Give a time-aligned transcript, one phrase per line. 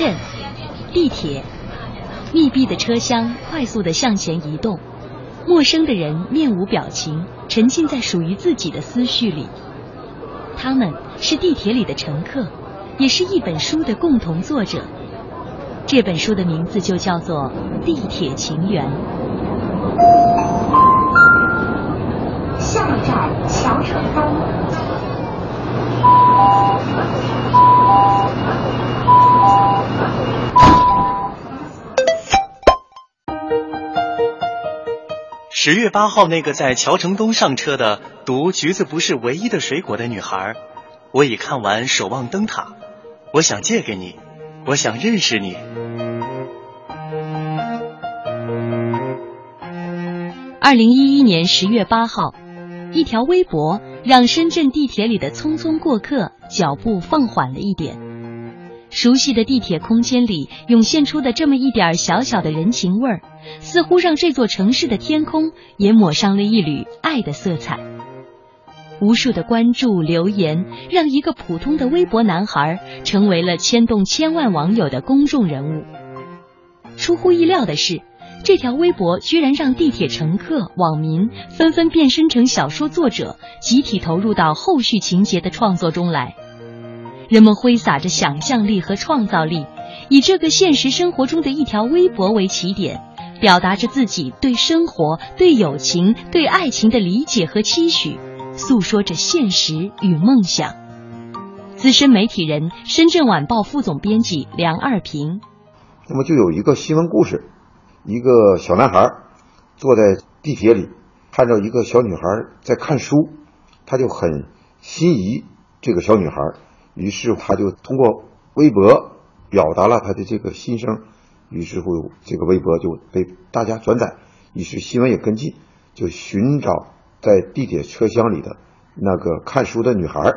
[0.00, 0.14] 镇，
[0.94, 1.44] 地铁，
[2.32, 4.80] 密闭的车厢快速的向前移动，
[5.46, 9.46] 陌生的人面无表情，沉浸在属于自己的思绪里。
[10.56, 12.46] 他们是地铁里的乘客，
[12.96, 14.84] 也是一本书的共同作者。
[15.84, 17.52] 这本书的名字就叫做
[17.84, 18.86] 《地铁情缘》。
[22.58, 24.24] 下一站桥城东。
[35.72, 40.54] 十月八号，那个在桥城东上车的读“橘子不是唯一的水果”的女孩，
[41.12, 42.62] 我已看完《守望灯塔》，
[43.32, 44.16] 我想借给你，
[44.66, 45.54] 我想认识你。
[50.60, 52.34] 二零一一年十月八号，
[52.92, 57.96] 一条微博让深圳地铁里的匆匆过客脚步放缓了一点。
[58.90, 63.20] 熟悉的地铁空间里涌现出的这么一点小小的人情味儿。
[63.60, 67.78] 似乎让这座城市的天空也抹上了一缕爱的色彩。
[69.00, 75.84] 无数的关注留言，让一个普通的微博男孩成为了牵动千万网友的公众人物。
[76.96, 78.02] 出乎意料的是，
[78.44, 86.34] 这条微博居然让地铁乘客、网民纷纷变身成小说作者，集体投入到后续情节的创作中来。
[87.30, 89.64] 人们挥洒着想象力和创造力，
[90.10, 93.00] 以这个现实生活中的一条微博为起点。
[93.40, 98.18] 表达着自己对生活、对友情、对爱情的理解和期许，
[98.52, 100.74] 诉说着现实与梦想。
[101.76, 105.40] 资深媒体人、深圳晚报副总编辑梁二平。
[106.06, 107.50] 那么就有一个新闻故事：
[108.04, 109.10] 一个小男孩
[109.76, 110.02] 坐在
[110.42, 110.90] 地铁里，
[111.32, 112.20] 看到一个小女孩
[112.60, 113.30] 在看书，
[113.86, 114.46] 他就很
[114.80, 115.44] 心仪
[115.80, 116.34] 这个小女孩，
[116.94, 119.12] 于是他就通过微博
[119.48, 121.04] 表达了他的这个心声。
[121.50, 124.16] 于是乎，这个微博就被大家转载，
[124.54, 125.54] 于是新闻也跟进，
[125.94, 126.86] 就寻找
[127.20, 128.56] 在地铁车厢里的
[128.94, 130.32] 那个看书的女孩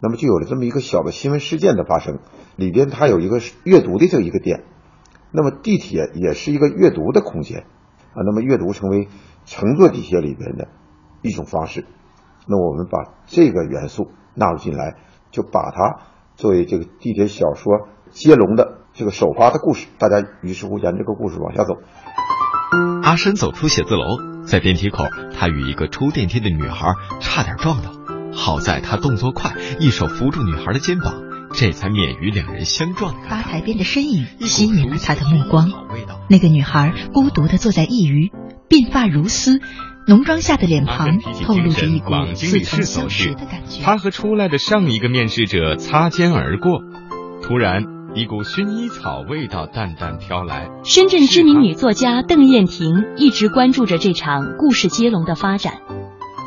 [0.00, 2.18] 那么就有了这么一个小的新闻事件的发生。
[2.56, 4.64] 里边它有一个阅读的这一个点，
[5.30, 7.60] 那么地铁也是一个阅读的空间
[8.12, 8.18] 啊。
[8.24, 9.08] 那么阅读成为
[9.44, 10.68] 乘坐地铁里边的
[11.22, 11.86] 一种方式。
[12.48, 14.96] 那我们把这个元素纳入进来，
[15.30, 16.00] 就把它
[16.34, 18.81] 作为这个地铁小说接龙的。
[18.94, 21.74] 这个首发的故事，大家于是乎沿这个故事往下走。
[23.02, 25.04] 阿深走出写字楼，在电梯口，
[25.34, 27.90] 他与一个出电梯的女孩差点撞到，
[28.34, 31.14] 好在他动作快，一手扶住女孩的肩膀，
[31.54, 33.14] 这才免于两人相撞。
[33.30, 35.70] 吧台边的身影吸引了他的目光，
[36.28, 38.30] 那个女孩孤独的坐在一隅，
[38.68, 39.58] 鬓发如丝，
[40.06, 43.82] 浓妆下的脸庞透露着一股似曾相识的感觉。
[43.82, 46.82] 他和出来的上一个面试者擦肩而过，
[47.42, 48.01] 突然。
[48.14, 50.68] 一股薰衣草味道淡淡飘来。
[50.84, 55.80] 深圳知名女作家邓燕婷一直关注着这场故事接龙的发展，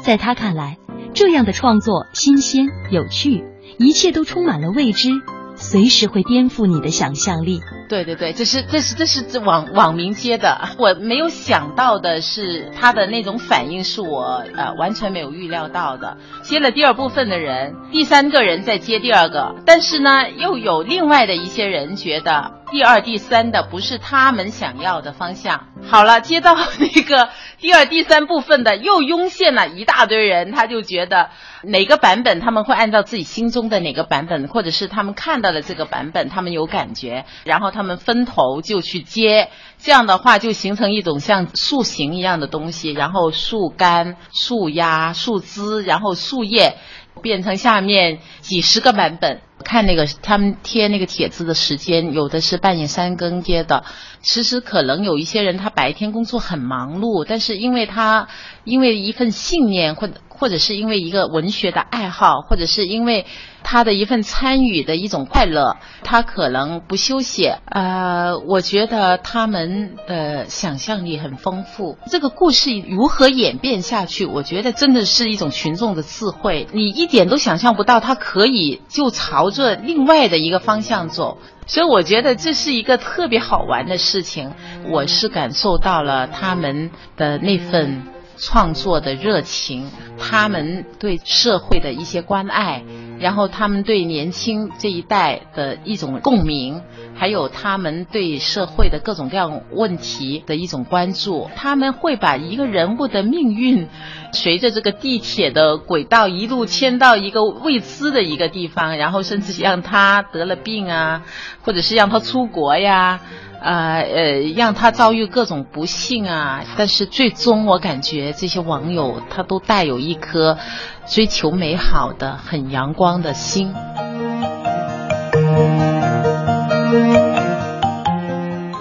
[0.04, 0.78] 在她看来，
[1.16, 3.44] 这样的创作新鲜有趣，
[3.80, 5.10] 一切都充满了未知，
[5.56, 7.62] 随时会颠覆你的想象力。
[7.88, 16.18] 对对对，这是这是这是网网民接的，我没有想到的是他的那种反应是我呃完全没有预料到的。
[16.42, 25.68] 接了第二部分的人，第三个人再接第二个，但是呢，又有另外的一些人觉得第二、第三的不是他们想要的方向。
[25.88, 31.30] 好了，接到那个第二、第三部分的，又涌现了一大堆人，他就觉得
[31.62, 37.72] 哪个版本他们会按照自己心中的哪个版本，或者是他们看到了这个版本，他们有感觉，然后。
[37.76, 39.50] 他们分头就去接，
[39.80, 46.78] 这样的话就形成一种像树形一样的东西，然后树干、树丫、树枝，然后树叶，
[47.22, 49.42] 变成下面几十个版本。
[49.66, 53.84] 看那个他们贴那个帖子的时间，有的是半夜三更贴的。
[54.22, 58.28] 其实可能有一些人他白天工作很忙碌，但是因为他
[58.64, 63.26] 因为一份信念，或者或者是因为一个文学的爱好，或者是因为。
[63.68, 67.52] 他的一份参与的一种快乐，他可能不休息。
[67.66, 71.98] 呃，我觉得他们的想象力很丰富。
[72.06, 76.68] 这个故事如何演变下去，我觉得真的是一种群众的智慧。
[76.74, 81.40] 你一点都想象不到，他可以就朝着另外的一个方向走。
[81.66, 84.54] 所以我觉得这是一个特别好玩的事情。
[84.92, 88.04] 我是感受到了他们的那份
[88.38, 92.84] 创作的热情，他们对社会的一些关爱。
[93.18, 96.82] 然后他们对年轻这一代的一种共鸣，
[97.16, 103.88] 还有他们对社会的各种各样问题的一种关注，他们会把一个人物的命运，
[104.34, 111.24] 随着这个地铁的轨道一路牵到一个未知的一个地方，然后甚至让他得了病啊，
[111.62, 113.22] 或者是让他出国呀。
[113.66, 116.64] 呃呃，让他遭遇各种不幸啊！
[116.78, 120.60] 但是最终，我感觉这些网友他都带有一颗
[121.08, 123.74] 追求美好的、很阳光的心。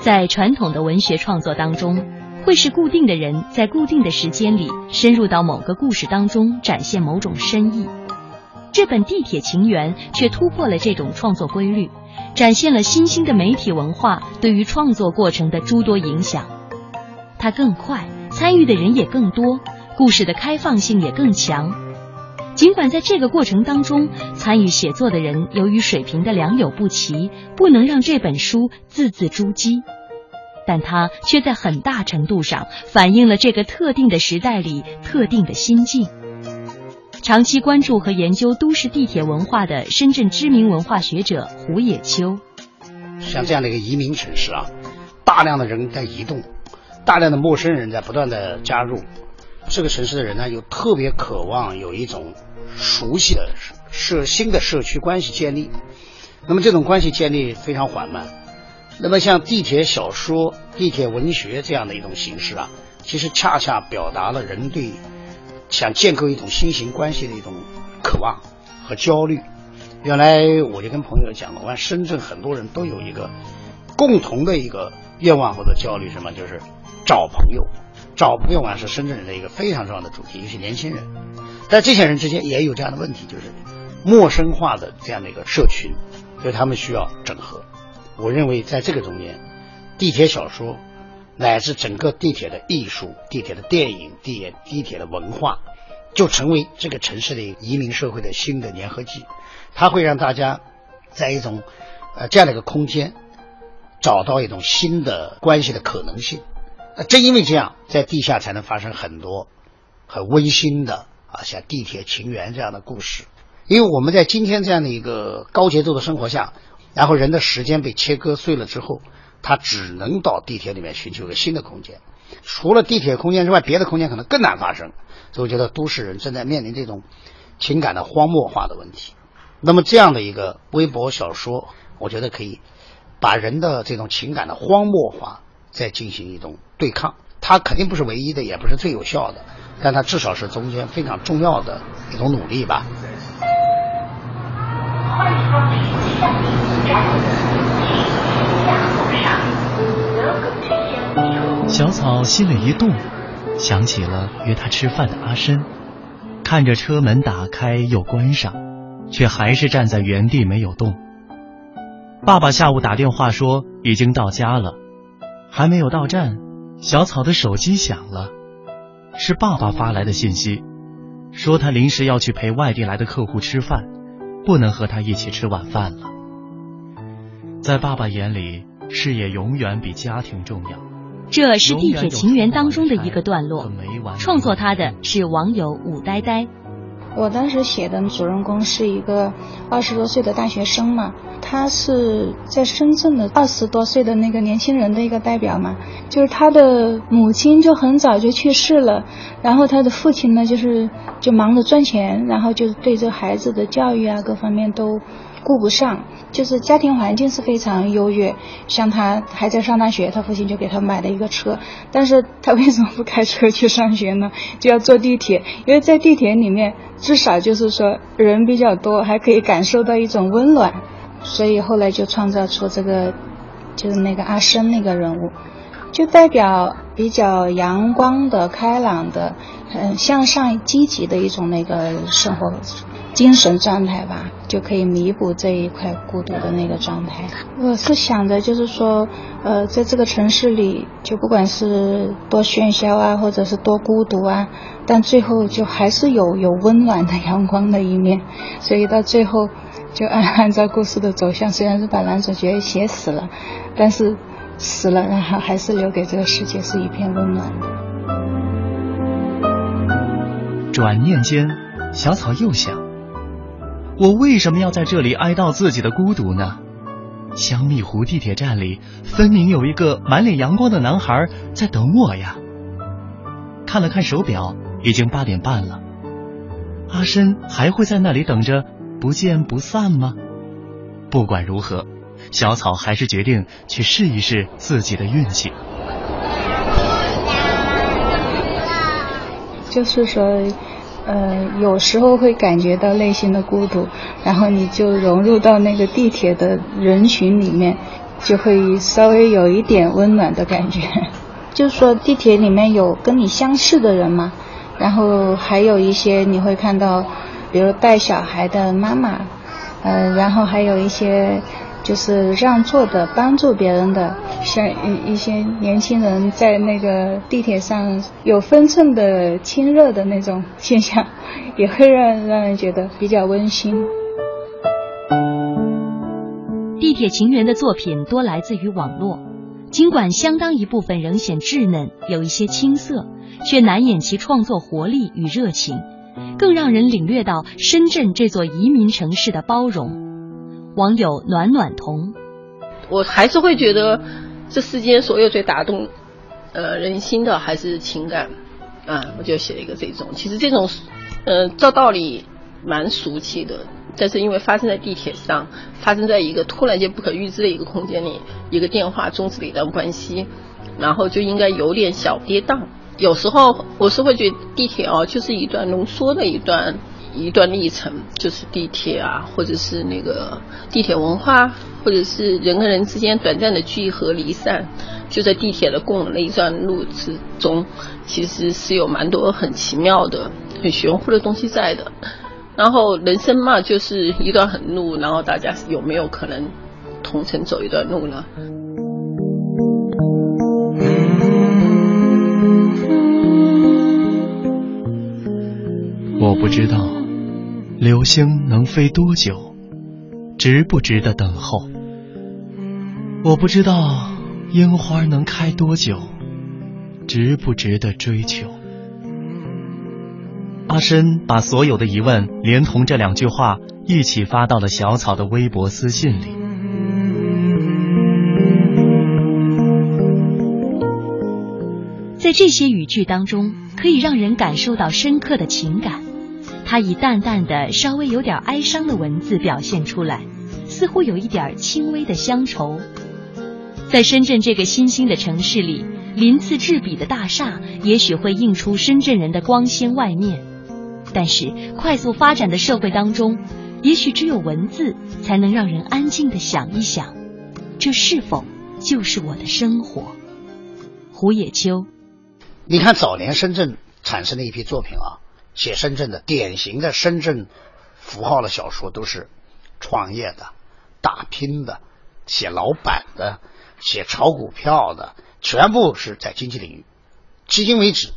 [0.03, 2.05] 在传统的文学创作当中，
[2.45, 7.89] 会是固定的人在固定的时间里深入到某个故事当中，展现某种深意。
[8.71, 11.91] 这本《地铁情缘》却突破了这种创作规律。
[12.35, 16.47] 展现了新兴的媒体文化对于创作过程的诸多影响，
[17.39, 19.61] 它更快，参与的人也更多，
[19.97, 21.73] 故事的开放性也更强。
[22.57, 29.83] 尽管在这个过程当中，参与写作的人由于水平的良莠不齐，不能让这本书字字珠玑，
[30.67, 36.09] 但它却在很大程度上反映了这个特定的时代里特定的心境。
[37.25, 42.39] 长期关注和研究都市地铁文化的深圳知名文化学者胡野秋，
[43.19, 44.67] 像这样的一个移民城市啊，
[45.25, 46.43] 大量的人在移动，
[47.07, 49.03] 大量的陌生人在不断的加入，
[49.71, 52.35] 这个城市的人呢又特别渴望有一种
[52.77, 53.55] 熟悉的
[53.91, 55.71] 社新的社区关系建立，
[56.47, 58.27] 那么这种关系建立非常缓慢，
[59.01, 62.69] 那么像地铁小说、地铁文学这样的一种形式啊，
[63.03, 64.91] 其实恰恰表达了人对。
[65.69, 67.53] 想建构一种新型关系的一种
[68.03, 68.41] 渴望
[68.85, 69.41] 和焦虑。
[70.03, 73.31] 原来我就跟朋友讲了，我看深圳很多人都有一个
[73.97, 76.61] 共同的一个愿望或者焦虑，什么就是
[77.07, 77.67] 找朋友。
[78.15, 81.05] 找朋友啊是深圳人的一个非常重要的主题，尤其年轻人。
[81.69, 83.45] 但这些人之间也有这样的问题，就是
[84.05, 85.93] 陌生化的这样的一个社群，
[86.41, 87.65] 所以他们需要整合。
[88.17, 89.41] 我认为在这个中间，
[89.99, 90.77] 地铁小说。
[91.37, 95.59] 乃至整个地铁的艺术、地铁的电影、地铁地铁的文化，
[96.15, 99.25] 就成为这个城市的移民社会的新的粘合剂。
[99.75, 100.61] 它会让大家
[101.11, 101.63] 在一种
[102.17, 103.15] 呃这样的一个空间
[104.01, 106.41] 找到一种新的关系的可能性。
[106.97, 109.49] 那正因为这样，在地下才能发生很多
[110.07, 113.25] 很温馨的啊，像地铁情缘这样的故事。
[113.67, 116.53] 因为我们在今天这样的一个高节奏的生活下，
[116.95, 119.01] 然后人的时间被切割碎了之后。
[119.45, 122.01] 他只能到地铁里面寻求一个新的空间，
[122.43, 124.93] 除了地铁空间之外，别的空间可能更难发生。
[125.33, 127.03] 所以我觉得都市人正在面临这种
[127.59, 129.13] 情感的荒漠化的问题。
[129.61, 131.69] 那么这样的一个微博小说，
[131.99, 132.63] 我觉得可以
[133.21, 137.17] 把人的这种情感的荒漠化再进行一种对抗。
[137.43, 139.45] 它肯定不是唯一的，也不是最有效的，
[139.83, 141.83] 但它至少是中间非常重要的
[142.15, 142.87] 一种努力吧。
[151.75, 152.89] 小草心里一动，
[153.59, 155.65] 想起了约他吃饭的阿深，
[156.45, 158.55] 看着车门打开又关上，
[159.11, 160.95] 却还是站在原地没有动。
[162.25, 164.75] 爸爸下午打电话说已经到家了，
[165.51, 166.37] 还没有到站，
[166.79, 168.31] 小草的手机响了，
[169.17, 170.63] 是爸爸发来的信息，
[171.33, 173.83] 说他临时要去陪外地来的客户吃饭，
[174.47, 176.07] 不能和他一起吃晚饭了。
[177.63, 180.94] 在爸爸眼里，事业永远比家庭重要。
[181.31, 183.71] 这是《地铁情缘》当中的一个段落，
[184.19, 186.47] 创作它的是网友武呆呆。
[187.17, 189.33] 我当时写的主人公是一个
[189.71, 195.77] 二十多岁的大学生嘛，他是在深圳的二十多岁的那个年轻人的一个代表嘛，
[196.09, 199.05] 就是他的母亲就很早就去世了，
[199.43, 205.01] 然后他的父亲呢就是就忙着赚钱，然后就对这孩子的教育啊各方面都。
[205.45, 208.35] 顾不上，就是家庭环境是非常优越。
[208.67, 211.59] 像他还在上大学，他父亲就给他买了一个车。
[211.93, 214.33] 但是他为什么不开车去上学呢？
[214.59, 220.75] 就要坐地铁，因为在地铁里面至少就是说人比较多，还可以感受到一种温暖。
[221.23, 223.15] 所以后来就创造出这个，
[223.77, 225.31] 就是那个阿生那个人物，
[225.91, 229.35] 就代表比较阳光的、开朗的、
[229.75, 232.53] 嗯向上、积极的一种那个生活。
[233.15, 237.25] 精神状态吧，就可以弥补这一块孤独的那个状态。
[237.61, 239.09] 我是想着，就是说，
[239.45, 244.49] 呃，在这个城市里，就不管是多喧嚣啊，或者是多孤独啊，
[244.85, 248.21] 但最后就还是有有温暖的阳光的一面。
[248.61, 249.49] 所以到最后，
[249.93, 253.29] 就按按照故事的走向，虽然是把男主角写死了，
[253.77, 254.17] 但是
[254.59, 257.67] 死了，然后还是留给这个世界是一片温暖的。
[260.73, 261.49] 转念间，
[261.93, 262.84] 小草又想。
[263.97, 266.59] 我为什么要在这里哀悼自己的孤独呢？
[267.37, 272.37] 香蜜湖地铁站里，分明有一个满脸阳光的男孩在等我呀。
[273.67, 275.81] 看了看手表，已经八点半了。
[276.91, 278.65] 阿深还会在那里等着，
[279.01, 280.15] 不见不散吗？
[281.11, 281.87] 不管如何，
[282.31, 285.53] 小草还是决定去试一试自己的运气。
[289.71, 290.41] 就是说，
[291.07, 293.87] 呃，有时候会感觉到内心的孤独，
[294.25, 297.77] 然后你就融入到那个地铁的人群里面，
[298.23, 300.81] 就会稍微有一点温暖的感觉。
[301.53, 304.33] 就是说，地铁里面有跟你相似的人嘛，
[304.79, 307.05] 然后还有一些你会看到，
[307.53, 309.21] 比如带小孩的妈妈，
[309.83, 311.41] 呃，然后还有一些。
[311.85, 321.07] 就是让座的，帮助别人的，像一一些年轻人在那个地铁上有分寸的亲热的那种现象，
[321.57, 323.75] 也会让让人觉得比较温馨。
[326.79, 329.19] 地铁情缘的作品多来自于网络，
[329.71, 333.07] 尽管相当一部分仍显稚嫩，有一些青涩，
[333.47, 335.81] 却难掩其创作活力与热情，
[336.39, 340.05] 更让人领略到深圳这座移民城市的包容。
[340.77, 342.13] 网友暖暖童，
[342.91, 344.03] 我还是会觉得
[344.51, 345.89] 这世间所有最打动
[346.53, 348.31] 呃人心的还是情感
[348.87, 350.09] 啊，我就写了一个这种。
[350.15, 350.69] 其实这种
[351.25, 352.25] 呃照道理
[352.65, 355.47] 蛮俗气的，但是因为发生在地铁上，
[355.81, 358.21] 发生在一个突然间不可预知的一个空间里，
[358.51, 360.27] 一个电话终止了一段关系，
[360.79, 362.61] 然后就应该有点小跌宕。
[362.99, 366.79] 有时候我是会觉得地铁哦，就是一段浓缩的一段。
[367.15, 370.41] 一段历程，就是地铁啊，或者是那个
[370.71, 371.53] 地铁文化，
[371.85, 374.67] 或者是人跟人之间短暂的聚合离散，
[375.09, 377.65] 就在地铁的共那一段路之中，
[378.05, 380.31] 其实是有蛮多很奇妙的、
[380.63, 381.93] 很玄乎的东西在的。
[382.57, 386.49] 然后人生嘛，就是一段很路，然后大家有没有可能
[387.03, 388.25] 同城走一段路呢？
[396.21, 397.04] 我不知道。
[397.77, 399.57] 流星能飞多久？
[400.39, 401.69] 值不值得等候？
[403.25, 404.11] 我不知道
[404.53, 405.99] 樱花能开多久，
[407.09, 408.49] 值不值得追求？
[410.69, 416.27] 阿深把所有的疑问连同这两句话一起发到了小草的微博私信里。
[422.19, 426.04] 在这些语句当中，可以让人感受到深刻的情感。
[426.65, 430.27] 他以淡淡的、稍微有点哀伤的文字表现出来，
[430.67, 432.81] 似乎有一点轻微的乡愁。
[433.91, 435.85] 在深圳这个新兴的城市里，
[436.17, 440.43] 鳞次栉比的大厦也许会映出深圳人的光鲜外面，
[441.13, 443.39] 但是快速发展的社会当中，
[443.83, 447.15] 也许只有文字才能让人安静的想一想，
[447.79, 448.45] 这是否
[448.81, 450.13] 就是我的生活？
[451.13, 451.85] 胡野秋，
[452.65, 455.24] 你看早年深圳产生的一批作品啊。
[455.55, 457.47] 写深圳的典型的深圳
[458.01, 459.29] 符号的小说都是
[459.81, 460.49] 创业的、
[461.01, 461.81] 打拼的、
[462.27, 463.41] 写老板的、
[463.81, 466.85] 写炒股票的，全部是在经济领域。
[467.49, 468.13] 迄今为止，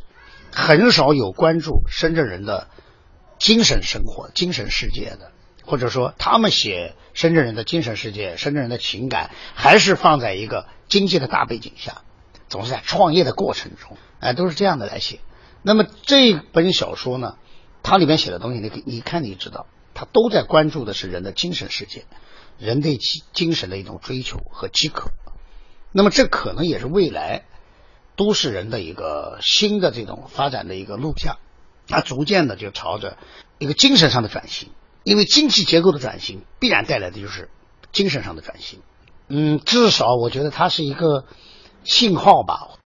[0.52, 2.68] 很少有关注深圳人的
[3.38, 5.32] 精神生活、精神世界的，
[5.64, 12.02] 或者说他们写深圳人的精神世界、深圳人的情感，还是放在一个经济的大背景下，
[12.48, 15.20] 总是在创业的过程中，哎，都是这样的来写。
[15.62, 17.36] 那么这本小说呢，
[17.82, 22.04] 它里面写的东西，你你看你知道，它都在关注的是人的精神世界，
[22.58, 25.10] 人对精精神的一种追求和饥渴。
[25.92, 27.44] 那么这可能也是未来
[28.14, 31.36] 都市人的一个新的这种发展的一个路向，
[31.88, 33.16] 它逐渐的就朝着
[33.58, 34.70] 一个精神上的转型，
[35.02, 37.48] 因为经济结构的转型必然带来的就是
[37.90, 38.80] 精神上的转型。
[39.28, 41.24] 嗯，至少我觉得它是一个
[41.84, 42.78] 信号吧。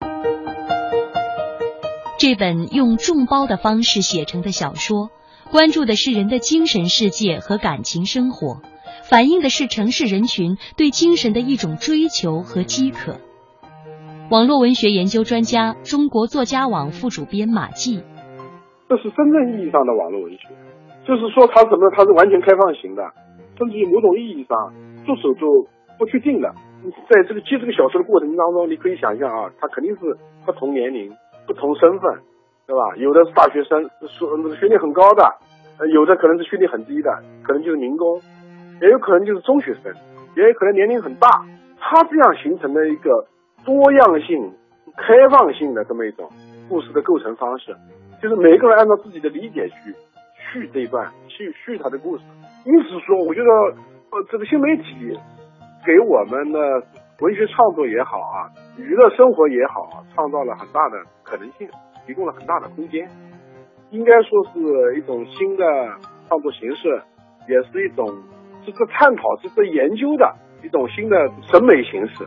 [2.22, 5.10] 这本用众包的方式写成的小说，
[5.50, 8.62] 关注的是人的精神世界和感情生活，
[9.02, 13.18] 反映的是城市人群对精神的一种追求和饥渴。
[14.30, 18.04] 网络文学研究专家、中国作家网副主编马季，
[18.88, 20.46] 这是真正意义上的网络文学，
[21.02, 21.90] 就是说它什么？
[21.90, 23.02] 它是完全开放型的，
[23.58, 24.72] 甚至于某种意义上
[25.04, 25.66] 做手就
[25.98, 26.54] 不确定的。
[27.10, 31.10] 在这个接这个小说的过程当中，你可以想象啊，它肯定是不同年龄。
[31.46, 32.20] 不同身份，
[32.66, 32.96] 对吧？
[32.96, 35.24] 有的是大学生，学学历很高的；
[35.92, 37.10] 有的可能是学历很低的，
[37.42, 38.20] 可能就是民工，
[38.80, 39.92] 也有可能就是中学生，
[40.36, 41.28] 也有可能年龄很大。
[41.78, 43.26] 他这样形成了一个
[43.64, 44.52] 多样性、
[44.96, 46.30] 开放性的这么一种
[46.68, 47.74] 故事的构成方式，
[48.22, 49.94] 就是每个人按照自己的理解去
[50.52, 52.22] 续这一段，续续他的故事。
[52.64, 53.50] 因此说，我觉得
[54.10, 55.18] 呃，这个新媒体
[55.84, 56.58] 给我们的
[57.20, 61.68] 文学创作也好啊，娱乐生活也好啊，创造了很大的可能性，
[62.06, 63.08] 提供了很大的空间。
[63.90, 65.64] 应该说是一种新的
[66.28, 67.02] 创作形式，
[67.48, 68.06] 也是一种
[68.64, 71.16] 值得探讨、值得研究的一种新的
[71.50, 72.26] 审美形式。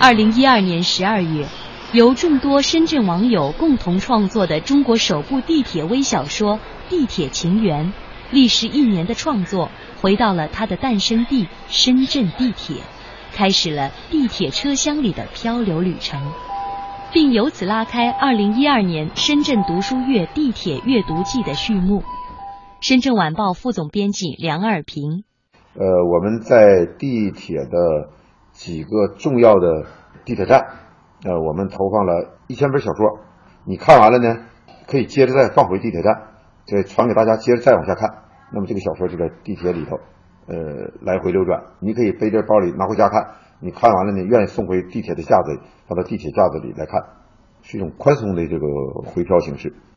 [0.00, 1.46] 二零一二年十二月，
[1.92, 6.56] 由众多深圳网友共同创作的中国首部地铁微小说
[6.90, 7.86] 《地铁情缘》，
[8.34, 9.70] 历时一年的创作，
[10.02, 12.82] 回到了它的诞生地深圳地铁，
[13.32, 16.20] 开始了地铁车厢里的漂流旅程，
[17.12, 22.02] 并由此拉开二零一二年深圳读书月地铁阅读季的序幕。
[22.80, 25.22] 深圳晚报副总编辑梁二平。
[25.76, 28.10] 呃，我们在地铁的
[28.52, 29.86] 几个重要的
[30.24, 30.60] 地铁站，
[31.24, 33.20] 呃，我们投放了一千本小说。
[33.64, 34.36] 你看完了呢，
[34.86, 36.12] 可以接着再放回地铁站，
[36.66, 38.23] 再传给大家，接着再往下看。
[38.54, 39.98] 那么这个小说就在地铁里头，
[40.46, 40.56] 呃，
[41.02, 41.60] 来回流转。
[41.80, 43.20] 你可以背着包里拿回家看。
[43.60, 45.58] 你看完了呢，愿意送回地铁的架子，
[45.88, 47.00] 放到地铁架子里来看，
[47.62, 48.66] 是一种宽松的这个
[49.04, 49.74] 回漂形式。